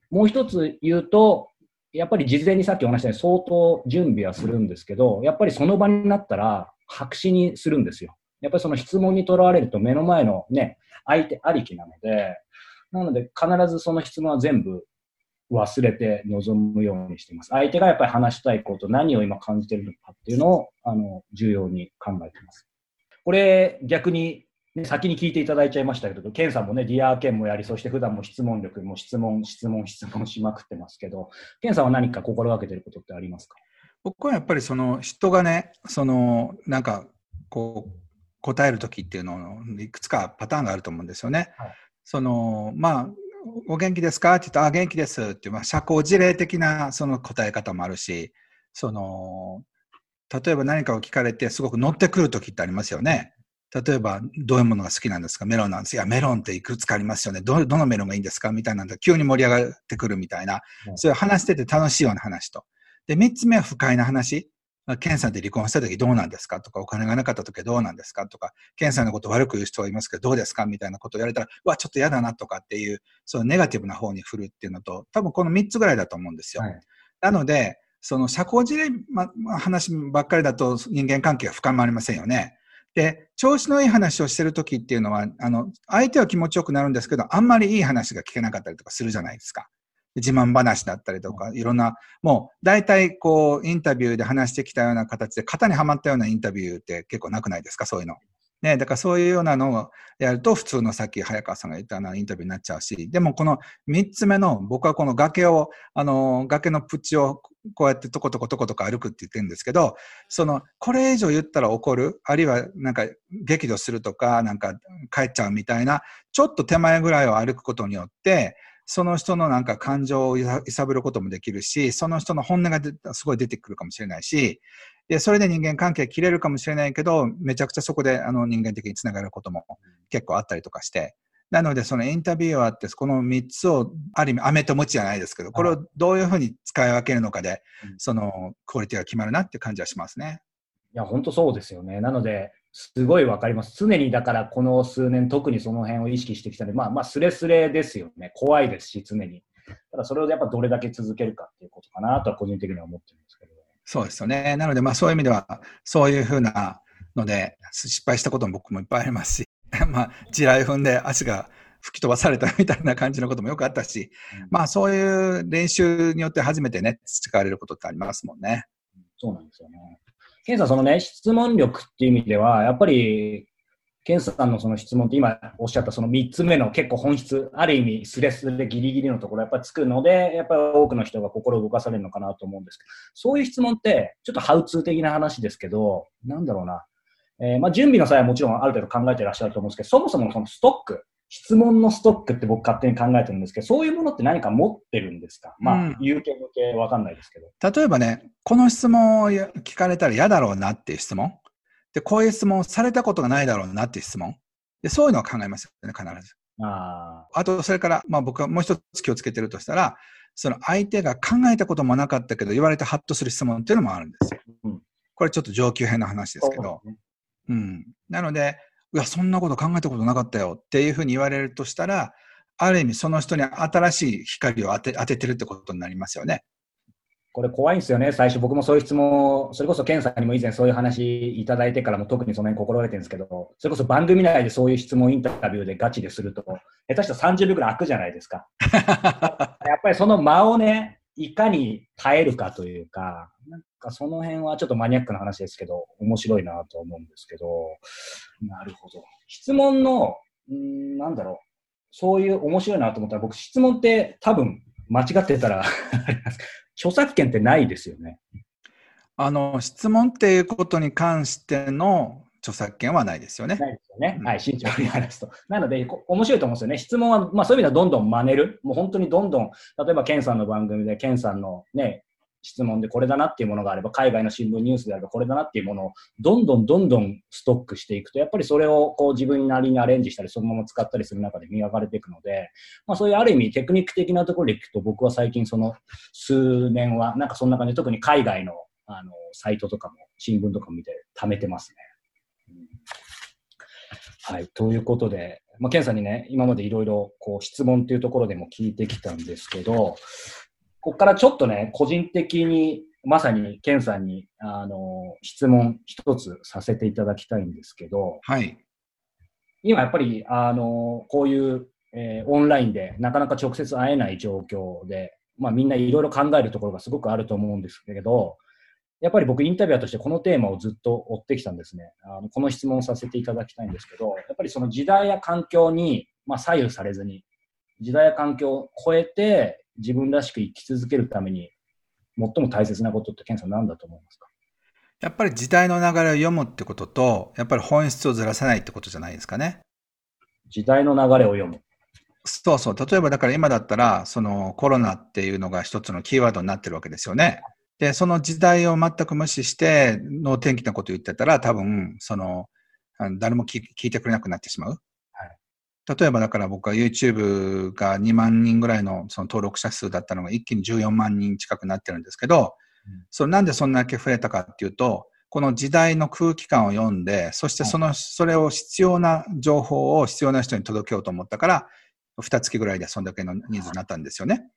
[0.10, 1.50] もう一つ言うと、
[1.92, 8.16] やっぱり事前にさっきお話したように相当準備はするんですけど、やっぱりその場になったら白紙にするんですよ。
[8.42, 12.38] やっぱりその質問にとらわれると目の前のね、相手ありきなので、
[12.92, 14.86] なので必ずその質問は全部
[15.52, 17.50] 忘れて臨むようにしています。
[17.50, 22.68] 相手がやっぱり話したいこと、何を今感じてるのかっていうのを、あの、重要に考えています。
[23.26, 33.56] これ、逆にね、先に聞いていただいちゃいましたけど、ケンさんもね、ディアーケンもやり、そして普段も質問力も質問、質問、質問しまくってますけど、ケンさんは何か心がけてることってありますか？
[34.04, 37.08] 僕はやっぱりその人がね、そのなんか
[37.50, 37.92] こう
[38.42, 41.52] 答えるときっていうののいくつかパターンがあると思うんですよね。
[41.58, 43.10] はい、そのまあ
[43.68, 44.36] お元気ですか？
[44.36, 48.34] って言ったら、あ、元気ですって、まあ、社交辞令的なその答え方もあるし、
[48.74, 49.64] その、
[50.44, 53.34] 例えば何かを聞かれてすごく乗ってくるときってありますよね。
[53.74, 55.46] 例えば、どういうものが好きなんですか？
[55.46, 55.94] メロンなんです。
[55.94, 57.42] いや、メロンっていくつかありますよね。
[57.42, 58.52] ど、どのメロンがいいんですか？
[58.52, 62.66] みたいな急に盛り上がってくるみたいな、うん、そういう話してて楽しいような話と。
[63.08, 64.52] で、三つ目は不快な話。
[64.98, 76.64] ケンさんで離婚した時どうなんですかとか、お金がなかった時どうなんですかとか、ケンさんのこと悪く言う人がいますけどどうですかみたいなことを言われたら、うわ、ちょっと嫌だなとかっていう、そうネガティブな方に振るっていうのと、多分この三つぐらいだと思うんですよ。
[76.64, 76.80] はい、
[77.22, 82.56] なので、その社交辞令、ま、話ばっかりだと人間関係が深まりませんよね。
[82.96, 89.68] で、調子のいい話をしてるときっていうのは、あの、相手は気持ちよくなるんですけど、あんまりいい話が聞けなかったりとかするじゃないですか。
[90.16, 98.16] 自慢話だったりとか、いろんな、もう、大体こう、インタビューで話してきたような形で、型にはまったようなインタビューって結構なくないですか、そういうの。
[98.62, 107.42] ね、だからそういうようなのをやると、普通のさっき早川さんが言ったようなインタビューになっちゃうし、でもこの三つ目の、僕はこの崖を、あの、崖のプチを
[107.74, 109.96] こうやってとことことことか歩くって言ってるんですけど、
[110.28, 113.06] その、これ以上言ったら怒る、あるいはなんか
[113.46, 114.74] 激怒するとか、なんか
[115.10, 116.02] 帰っちゃうみたいな、
[116.34, 118.58] ちょっと手前ぐらいを歩くことによって、
[118.92, 122.82] その人のなんか感情を揺さぶることもできるし、その人の本音が
[123.14, 124.62] すごい出てくるかもしれないし、
[125.08, 129.64] で、それで人間関係切れるかもしれないけど、めちゃくちゃそこであの人間的につながることも
[130.10, 131.16] 結構あったりとかして、
[131.52, 137.62] なので、そのインタビュアーって、この3つを、ある意味、飴とムチじゃないですけど、これをどういうふうに使い分けるのかで、
[137.98, 140.42] そのクオリティが決まるなっていう感じはしますね。
[140.96, 142.02] いや、本当そうですよね。
[142.02, 143.76] なので、すごいわかります。
[143.76, 148.32] 常にだからこの数年特にその辺を意識してきたので、まあまあスレスレですよね。
[148.36, 149.44] 怖いですし、常に。
[149.92, 153.52] ただそれをやっぱどれだけ続けるかっていうことかなとは個人的には思ってるんですけど。
[153.86, 154.56] そうですよね。
[154.58, 155.48] なのでまあそういう意味では、
[155.84, 156.82] そういうふうな
[157.16, 159.50] ので、失敗したことも僕もいっぱいありますし、
[159.90, 161.50] まあ地雷踏んで足が
[161.82, 168.66] 吹き飛ばされたみたいな感じのこともよくあったし、うん、まあそういう練習によって初めてね、培われることってありますもんね。
[169.18, 170.00] そうなんですよね。
[170.50, 173.48] ケンさん、そのね、質問力っていう意味では、やっぱり、
[174.04, 186.84] ケンさんのその質問って今おっしゃったその3つ目の結構本質、ある意味スレスレギリギリのところやっぱりつくので、やっぱり多くの人が心を動かされるのかなと思うんですけど、そういう質問ってちょっとハウツー的な話ですけど、なんだろうな。
[187.40, 195.56] えー、まあ準備の際はもちろんある程度考えていらっしゃると思うんですけど、そもそもそのストック、質問のストックって僕勝手に考えてるんですけど、そういうものって何か持ってるんですか？
[195.60, 197.72] まあ、うん、有形無形わかんないですけど。
[197.72, 201.34] 例えばね、この質問を聞かれたら嫌だろうなっていう質問。
[201.94, 204.36] で、こういう質問をされたことがないだろうなっていう質問。
[204.82, 206.34] で、そういうのを考えますよね、必ず。
[206.64, 209.98] ああと、それから、まあ僕はもう一つ気をつけてるとしたら、
[210.36, 214.40] その相手が考えたこともなかったけど、言われてハッとする質問っていうのもあるんですよ。
[214.64, 214.82] うん、
[215.16, 216.82] これちょっと上級編の話ですけど。
[216.84, 216.98] うね、
[217.50, 217.86] うん。
[218.10, 218.58] なので、
[218.94, 222.14] いや、そんなこと考えたことなかったよっていうふうに言われるとしたら、
[222.58, 226.44] ある意味その人に新しい光を当て当ててるってことになりますよね。
[227.32, 228.12] これ怖いんですよね。
[228.12, 236.44] 最初僕もそういう質問、それこそケンさんにも以前そういう話いただいてからも特にその辺心がけてるんですけど、それこそ番組内でそういう質問インタビューでガチですると、
[236.88, 238.48] 下手したら30秒くらい空くじゃないですか。
[239.66, 247.48] やっぱりその間をね、いかに耐えるかというか、なんかその辺はちょっとマニアックな話ですけど、面白いなと思うんですけど、
[248.42, 249.04] なるほど。
[249.28, 250.16] 質問の、
[250.52, 251.36] んなんだろう、
[251.92, 255.64] そういう面白いなと思ったら、僕質問って多分間違ってたら
[256.76, 258.20] 著作権ってないですよね。
[259.16, 263.56] あの、質問っていうことに関しての著作権はないですよね。
[263.56, 264.18] ないですよね。
[264.20, 265.30] うん、はい、慎重に話すと。
[265.50, 266.78] なので、面白いと思うんですよね。
[266.78, 268.62] 質問は、まあそういう意味ではどんどん真似る。
[268.64, 269.52] もう本当にどんどん、
[269.86, 272.06] 例えば、ケンさんの番組で、ケンさんのね、
[272.42, 282.50] 質問でこれだなっていうものがあれば、海外の新聞ニュースであればこれだなっていうものをどんどんどんどんストックしていくと、やっぱりそれをこう自分なりにアレンジしたり、そのまま使ったりする中で磨かれていくので、
[282.88, 285.74] まあそういうある意味テクニック的なところでいくと、僕は最近その
[286.14, 288.54] 数年は、なんかそんな感じで、特に海外の
[288.88, 291.78] あのサイトとかも新聞とかも見て貯めてますね。
[294.24, 294.48] はい。
[294.48, 299.96] ということで、まあ、ケンさんにね、今までいろいろ質問っていうところでも聞いてきたんですけど、
[300.82, 308.58] ここからちょっとね、個人的に、まさにケンさんに、あの、質問一つさせていただきたいんですけど、はい。
[309.64, 318.38] 今やっぱり、あの、こういう、えー、オンラインでなかなか直接会えない状況で、まあみんないろいろ考えるところがすごくあると思うんですけど、
[319.02, 321.94] やっぱり僕インタビュアーとしてこのテーマをずっと追ってきたんですね。
[322.04, 327.24] あのこの質問をさせていただきたいんですけど、やっぱりその時代や環境に、まあ、左右されずに、
[327.80, 331.50] 時代や環境を超えて自分らしく生き続けるために、
[332.18, 334.28] 最も大切なことって、ケンさん何だと思いますか？
[335.02, 339.60] やっぱり時代の流れを読むってことと、やっぱり本質をずらさないってことじゃないですかね。
[340.50, 341.62] 時代の流れを読む。
[342.26, 342.76] そうそう。
[342.76, 347.42] 例えばだから今だったら、そのコロナっていうのが一つのキーワードになってるわけですよね。
[347.78, 352.50] で、その時代を全く無視して、能天気なこと言ってたら、多分、その、
[353.20, 354.78] 誰も聞いてくれなくなってしまう。
[355.90, 362.56] はい、例えばだから僕は YouTube が2万人ぐらいのその登録者数だったのが一気に14万人近くなってるんですけど、
[362.88, 371.68] うん、それなんでそんなだけ増えたかっていうと、この時代の空気感を読んで、そしてその、それを必要な情報を必要な人に届けようと思ったから、
[372.20, 374.50] 二月ぐらいでそんだけの人数になったんですよね。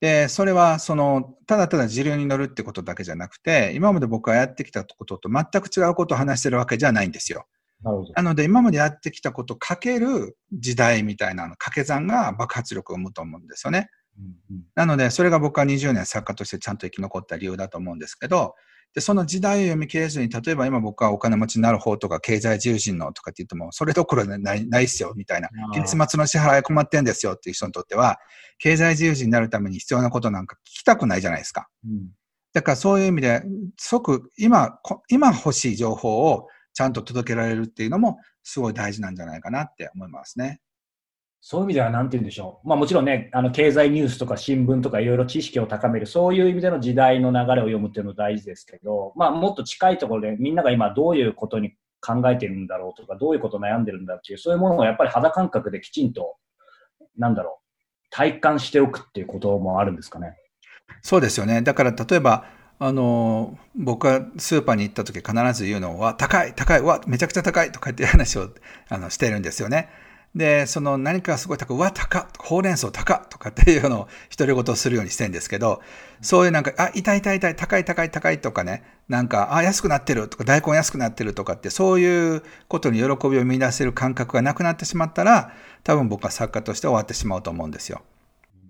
[0.00, 7.46] で、それは、その、ただただ時流に乗るってことだけじゃなくて、今まで僕がやってきたことと全く違うことを話してるわけじゃないんですよ。
[7.82, 8.12] なるほど。
[8.14, 13.88] なので、今までやってきたことかける時代みたいなの、掛け算が爆発力を生むと思うんですよね。
[14.18, 14.24] うん
[14.56, 18.54] うん、なので、それが僕は20年作家としてちゃんと生き残った理由だと思うんですけど、
[18.94, 25.48] で、その時代を読み切れずに、例えば今僕はお金持ちになる方とか経済自由人のとかって言っても、それどころでないないっすよ、みたいな。
[25.74, 28.18] 月末の支払い困ってんですよっていう人にとっては、
[28.58, 31.68] 経済自由人になるために必要なことなんか聞きたくないじゃないですか。
[31.86, 32.10] うん、
[32.52, 33.42] だからそういう意味で、
[33.78, 40.60] 即今、今欲しい情報をちゃんと届けられるっていうのも、すごい大事なんじゃないかなって思いますね。
[41.44, 42.68] そういう意味では、なんて言うんでしょう。
[42.68, 56.36] まあもちろんね、あの、経済ニュースとか新聞とかいろいろ知識を高める、そういう意味での時代の流れを読むっていうの大事ですけど、まあもっと近いところでみんなが今どういうことに考えてるんだろうとか、どういうこと悩んでるんだっていう、そういうものをやっぱり肌感覚できちんと、
[57.16, 60.36] なんだろう、体感しておくっていうこともあるんですかね。
[61.02, 61.62] そうですよね。
[61.62, 62.44] だから例えば、
[62.78, 68.50] あの、僕がスーパーに行った時必ず言うのは、高い、高い、わ、めちゃくちゃ高いとかっていう話を
[68.88, 69.88] あのしてるんですよね。
[70.34, 75.82] で、その何かすごい高い、うわ、高ほうれん草高とかっていうのを独り言をするようにしてるんですけど、
[76.22, 85.52] そういうなんか、あ、痛い痛い痛い、高い高い高いとかね、なんか、あ、安くなってるとか、大根安くなってるとかって、そういうことに喜びを見出せる感覚がなくなってしまったら、
[85.84, 88.00] 多分僕は作家として終わってしまうと思うんですよ。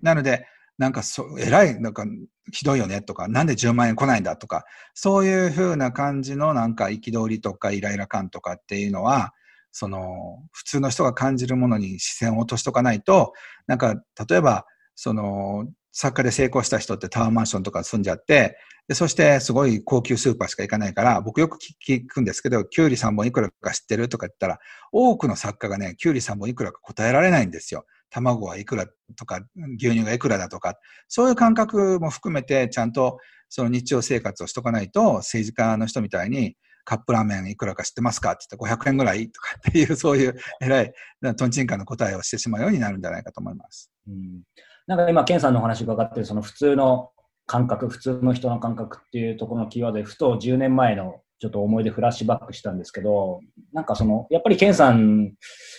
[0.01, 0.45] なので、
[0.77, 2.05] なんかそ、えらい、なんか、
[2.51, 9.33] ひどいよねとか、なんで10万円来ないんだとか、そういうふうな感じのなんか憤りとかイライラ感とかっていうのは、
[9.71, 13.33] その、普通の人が感じるものに視線を落としとかないと、
[13.67, 13.95] なんか、
[14.29, 18.57] 例えば、その、作家で成功した人ってタワーマンションとか住んじゃって、
[18.87, 21.57] でそしてすごい高級スーパーしか行かないから、僕よく
[21.87, 24.59] 聞くんですけど、キュウリ3本いくらか知ってるとか言ったら、
[24.91, 27.85] 多くの作家がね、キュウリ3本いくらか答えられないんですよ。
[28.13, 28.85] 卵はいくら
[29.17, 29.41] とか、
[29.77, 30.75] 牛乳がいくらだとか、
[31.07, 33.17] そういう感覚も含めて、ちゃんと
[33.49, 40.93] その日常生活をしとかないと、政治家の人みたいに、カップラーメンいくらか知ってますかって言って500円ぐらいとかっていう、そういう偉い、
[41.37, 43.91] トンチンカンの答えをしてしまうようになるんじゃないかと思います。
[44.07, 44.41] うん、
[44.85, 47.09] なんか今、ケンさんのお話伺ってる、その普通の
[47.47, 53.41] 感覚、普通の人の感覚っていうところのキーワードで、ふと10年前のちょっと思い出フラッシュバックしたんですけど、
[53.73, 55.33] なんかその、やっぱりケンさん、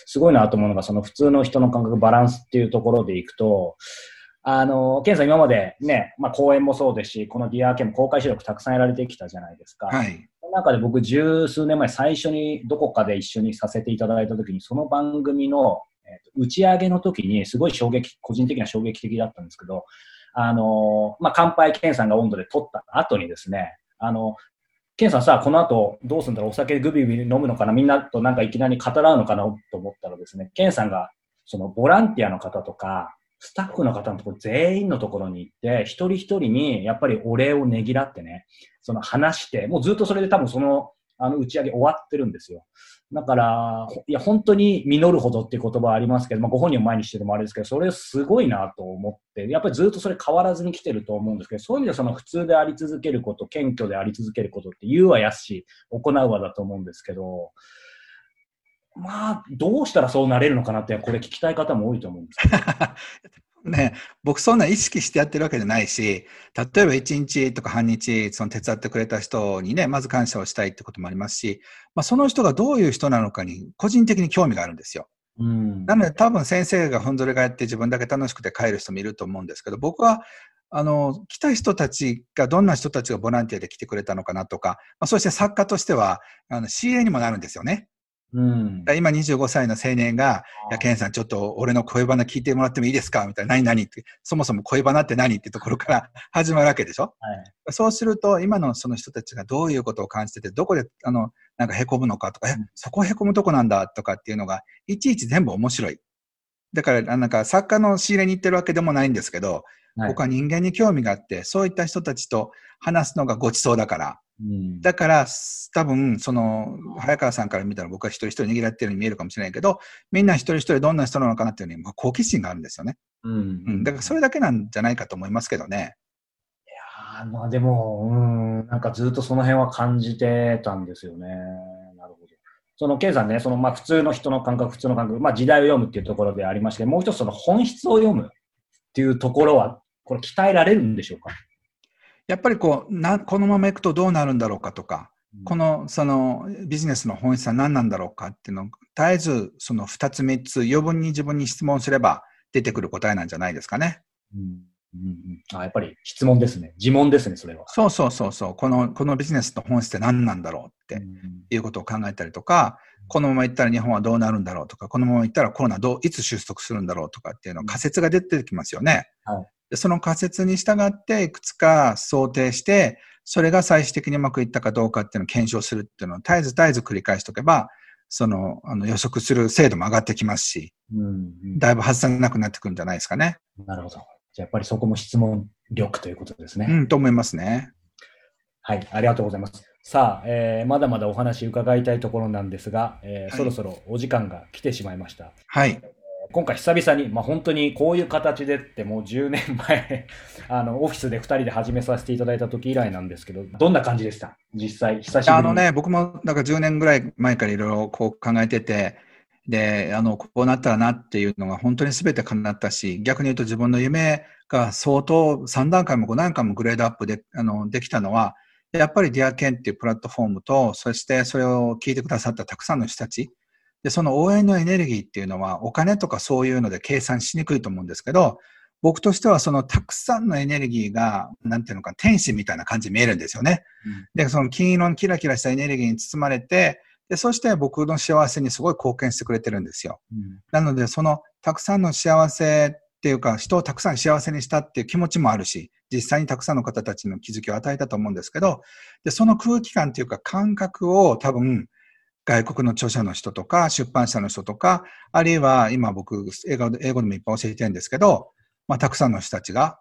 [0.05, 3.77] すごいなと思うのが、その普通の人の感覚、バランスっていうところでいくと、
[4.43, 9.87] あの、ケンさん今までね、まあ講演もそうですし、このディアーケンも公開収録たくさんやられてきたじゃないですか。
[9.87, 10.29] はい。
[10.53, 19.83] 中で僕十数年前最初にどこかで一緒にさせていただいた時にその番組の、えー、打ち上げの時にすごい衝撃、個人的な衝撃的だったんですけど、
[20.33, 24.35] あのー、まあ、乾杯ケンさんが温度で撮った後にですね、あの、
[24.97, 26.51] ケンさんさ、この後どうすんだろう？
[26.51, 27.73] お酒グビグビ飲むのかな？
[27.73, 29.43] みんなとなんかいきなり語らうのかな？
[29.71, 31.11] と思ったらですね、ケンさんが
[31.45, 38.45] そのボランティアの方とか、スタッフの方のところ全員のところに行って、一人一人にやっぱりお礼をねぎらってね、
[38.81, 42.65] その話して、もうずっとそれで多分そのあの打ち上げ終わってるんですよ。
[43.13, 57.51] だから、いや、本当に実るほどっていう言葉ありますけど、まあ、ご本人を前にしてるのもあれですけど、それすごいなと思って、やっぱりずっとそれ変わらずに来てると思うんですけど、そういう意味でその普通であり続けること、謙虚であり続けることって言うはやすし、行うはだと思うんですけど、
[58.95, 62.57] まあ、どうしたらそうなれるのかなって、これ聞きたい方も多いと思うんですけど。
[63.65, 66.25] ね、僕そんな意識してやってるわけじゃないし、
[66.55, 71.61] 例えば1日とか半日、その手伝ってくれた人にね、まず感謝をしたいってこともありますし、
[71.95, 75.07] まあ、その人がどういう人なのかに個人的に興味があるんですよ。
[75.37, 80.21] うんなので多分先生がふんぞり返って自分だけ楽しくて帰る人もいると思うんですけど、僕は、
[80.69, 87.87] あの、来た人たちがどんな人たちがボランティアで来てくれたのかなとか、まあ、そして作家としては、あの、CA にもなるんですよね。
[88.37, 88.83] うん。
[88.97, 93.25] 今25歳の青年が、いや、ケンさん、ちょっと俺の恋バナ聞いてもらってもいいですか？
[93.27, 97.03] みたいな、何々って、そもそも恋バナって何ってところから始まるわけでしょ？
[97.03, 97.09] は
[97.69, 97.71] い。
[97.71, 105.99] そうすると、今のその人たちがどういうことを感じてて、どこで、あの、なんか凹むのかとか、え、そこ凹むとこなんだとかっていうのが、いちいち全部面白い。
[106.73, 109.63] だから、あなんか作家の仕入れに行ってるわけでもないんですけど、
[109.95, 110.09] はい。
[110.09, 114.15] 僕は人間に興味があって、そういった人たちと話すのがごちそうだから、うん
[114.81, 115.25] だから、
[115.73, 119.79] 多分、その、早川さんから見たら僕は一人一人握られてるように見えるかもしれないけど、
[120.11, 122.97] みんな一人一人どんな人なのかなっていうのに、まあ好奇心があるんですよね。
[123.23, 123.37] うんう
[123.71, 123.83] ん。
[123.85, 125.95] だからそれだけなんじゃないかと思いますけどね。
[127.07, 131.27] あーまあでも、うん、なんかずっとその辺は感じてたんですよね。
[131.97, 132.27] なるほど。
[132.75, 138.29] その、ケイさんね、その、まあ普通の人の感覚、普通の感覚、まあ時代を読むっていうところでありまして、もう一つその本質を読むっ
[138.93, 141.29] ていうところは、これ鍛えられるんでしょうか？
[142.27, 145.11] やっぱりこう、な、このまま行くとどうなるんだろうかとか、
[145.43, 154.01] この、その、ビジネスの本質は何なんだろうかっていうのを、絶えず、その二つ三つ、余分に自分に質問すれば出てくる答えなんじゃないですかね。
[154.33, 154.41] うん
[154.93, 155.09] うん
[155.53, 156.73] うん、あやっぱり質問ですね。
[156.77, 157.65] 自問ですね、それは。
[157.67, 158.55] そうそうそうそう。
[158.55, 161.05] この、このビジネスの本質って何なんだろうって
[161.53, 169.09] いうことを考えたりとか、このまま行ったら日本はどうなるんだろうとか、このまま行ったらコロナどう、いつ収束するんだろうとかっていうの仮説が出てきますよね。
[169.25, 177.69] はいでその仮説に従っていくつか想定して、それが最終的にうまくいったかどうかっていうのを検証するっていうのを絶えず絶えず繰り返しておけば、
[178.07, 181.07] その、あの予測する精度も上がってきますし、うんう
[181.55, 183.37] んだいぶ外さなくなってくるんじゃないですかね。
[183.65, 183.95] なるほど。
[183.95, 184.05] じゃあ
[184.37, 186.67] やっぱりそこも質問力ということですね。
[186.69, 187.71] うん、と思いますね。
[188.61, 189.63] はい、ありがとうございます。
[189.83, 195.31] さあ、えーまだまだお話伺いたいところなんですが、えーはいそろそろお時間が来てしまいました。
[195.47, 195.81] はい。
[196.35, 200.05] 今回久々に、まあ、本当にこういう形でってもう10年前、
[200.49, 204.37] あの、オフィスで2人で始めさせていただいた時以来なんですけど、どんな感じでした？
[204.53, 205.37] 実際、久しぶり。
[205.37, 208.97] あのね、僕もなんか10年ぐらい前からいろいろこう考えてて、
[209.47, 218.35] で、あの、こうなったらなっていうのが本当に全て叶ったし、逆に言うと自分の夢が相当3段階も5段階もグレードアップで、あの、できたのは、
[218.73, 223.31] やっぱりディアケンっていうプラットフォームと、そしてそれを聞いてくださったたくさんの人たち、
[223.85, 228.39] で、その応援のエネルギーっていうのはお金とかそういうので計算しにくいと思うんですけど、
[228.81, 233.63] 僕としてはそのたくさんのエネルギーが、なんていうのか、天使みたいな感じに見えるんですよね。
[234.15, 240.01] で、その金色のキラキラしたエネルギーに包まれて、で、そして僕の幸せにすごい貢献してくれてるんですよ。
[240.11, 248.61] うんなので、そのたくさんの幸せっていうか、人をたくさん幸せにしたっていう気持ちもあるし、実際にたくさんの方たちの気づきを与えたと思うんですけど、
[249.03, 251.67] で、その空気感っていうか感覚を多分、
[252.25, 258.31] 外国の著者の人とか、出版社の人とか、あるいは今僕、英語で英語でもいっぱい教えてるんですけど、
[258.67, 259.79] まあ、たくさんの人たちが、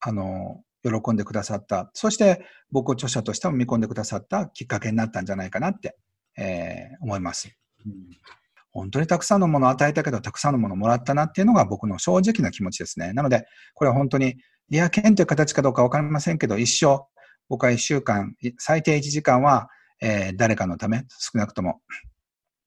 [0.00, 1.90] あの、喜んでくださった。
[1.94, 5.96] そして、僕を著者としても見込んでくださったきっかけになったんじゃないかなって、
[6.38, 7.48] えー思います。
[7.84, 7.92] うん
[8.76, 13.14] 本当にたくさんのものを与えたけど、たくさんのものをもらったなっていうのが僕の正直な気持ちですね。
[13.14, 14.36] なので、これは本当に、
[14.68, 17.06] リア券という形かどうかわかりませんけど、一生、
[17.48, 21.80] 僕は一週間、い最低1時間は、えー誰かのため、少なくとも、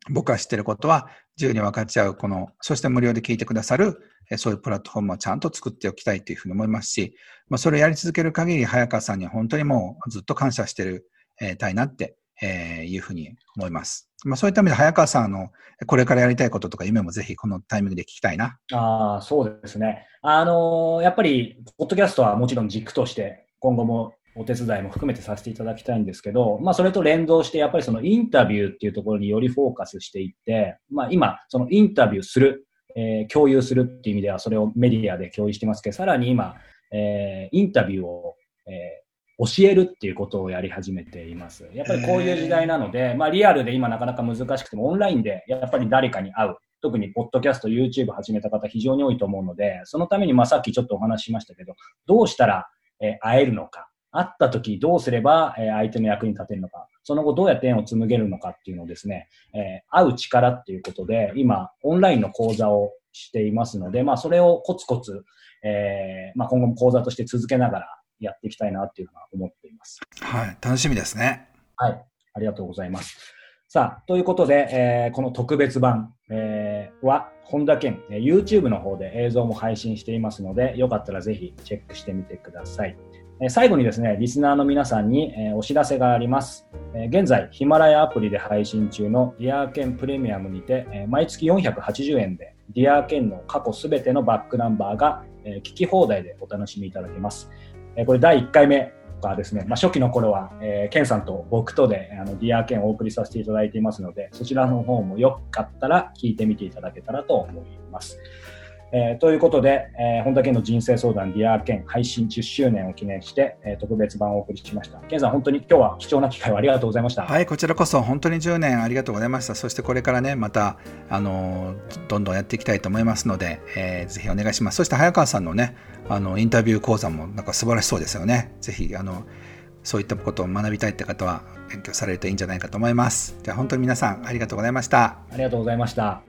[0.09, 3.99] 僕が知ってることは、自由に分かち合う、この、そして無料で聞いてくださる、
[4.31, 7.15] えーそういうプラットフォームをちゃんと作っておきたいというふうに思いますし、
[7.49, 11.09] まあ、それをやり続ける限り、早川さんには本当にもうずっと感謝してる、
[11.41, 14.09] えーたいなって、えーいうふうに思います。
[14.25, 15.49] まあ、そういった意味で、早川さんの
[15.87, 18.57] これからやりたいこととか夢もぜひこのタイミングで聞きたいな。
[18.73, 20.05] ああ、そうですね。
[20.21, 36.55] あのーやっぱり、ポッドキャストはもちろん軸として、今後もお手伝いも含めてさせていただきたいんですけど、まあ、それと連動して、やっぱりそのインタビューっていうところによりフォーカスしていって、まあ、今、そのインタビューする、えー共有するっていう意味では、それをメディアで共有してますけど、さらに今、
[36.91, 38.35] えーインタビューを、
[38.67, 39.09] えー
[39.41, 41.65] 教えるっていうことをやり始めています。
[41.73, 46.55] やっぱりこういう時代なので、まあリアルで今なかなか難しくてもオンラインでやっぱり誰かに会う。
[46.81, 51.75] 特にポッドキャスト、YouTube 始めた方非常に多いと思うので、そのためにまあさっきちょっとお話ししましたけど、
[52.05, 52.67] どうしたら、
[53.01, 65.23] えー会えるのか、会った時どうすれば、えー、相手の役に立てるのか、その後どうやって縁を紡げるのかっていうのをですね、えー、会う力っていうことで、今、オンラインの講座をしていますので、まあ、それをコツコツ、
[65.63, 67.87] えー、まあ、今後も講座として続けながら
[68.19, 69.99] やっていきたいなっていうのは思っています。
[70.21, 71.49] はい、楽しみですね。
[71.75, 73.17] はい、ありがとうございます。
[73.67, 82.97] さあ、ということで、えー、この特別版、えー、は、本田健、YouTube の方で映像も配信していますので、よかったらぜひチェックしてみてください。
[83.47, 86.67] 最後にですね、リスナーの皆さんにお知らせがあります。
[87.07, 97.49] 現在、ヒマラヤアプリで配信中のディアーケンプレミアムにて、毎月480円でディアーケンの過去すべてのバックナンバーが聞き放題でお楽しみいただけます。
[98.05, 108.19] これ第1回目がですね、まあ、初期の頃は、え、ケンさんと僕とであのディアーケンをお送りさせていただいていますので、そちらの方もよかったら聞いてみていただけたらと思います。
[108.91, 114.97] えー、ということで、えー、本田健の人生相談ディアーケン配信10周年を記念して、えー、特別版をお送りしました。
[115.01, 117.23] 健さん、本当に今日は貴重な機会をありがとうございました。
[117.23, 119.55] はい、こちらこそ本当に10年ありがとうございました。
[119.55, 120.77] そしてこれからね、また、
[121.09, 124.77] あのー、どんどんやっていきたいと思いますので、えー、ぜひお願いします。
[124.77, 125.75] そして早川さんのね、
[126.07, 128.51] あの、インタビュー講座もなんか素晴らしそうですよね。
[128.61, 129.23] ぜひ、あの、
[129.83, 133.37] そういったことを学びたいって方は勉強されるといいんじゃないかと思います。
[133.43, 135.19] じゃあ本当に皆さんありがとうございました。
[135.31, 136.28] ありがとうございました。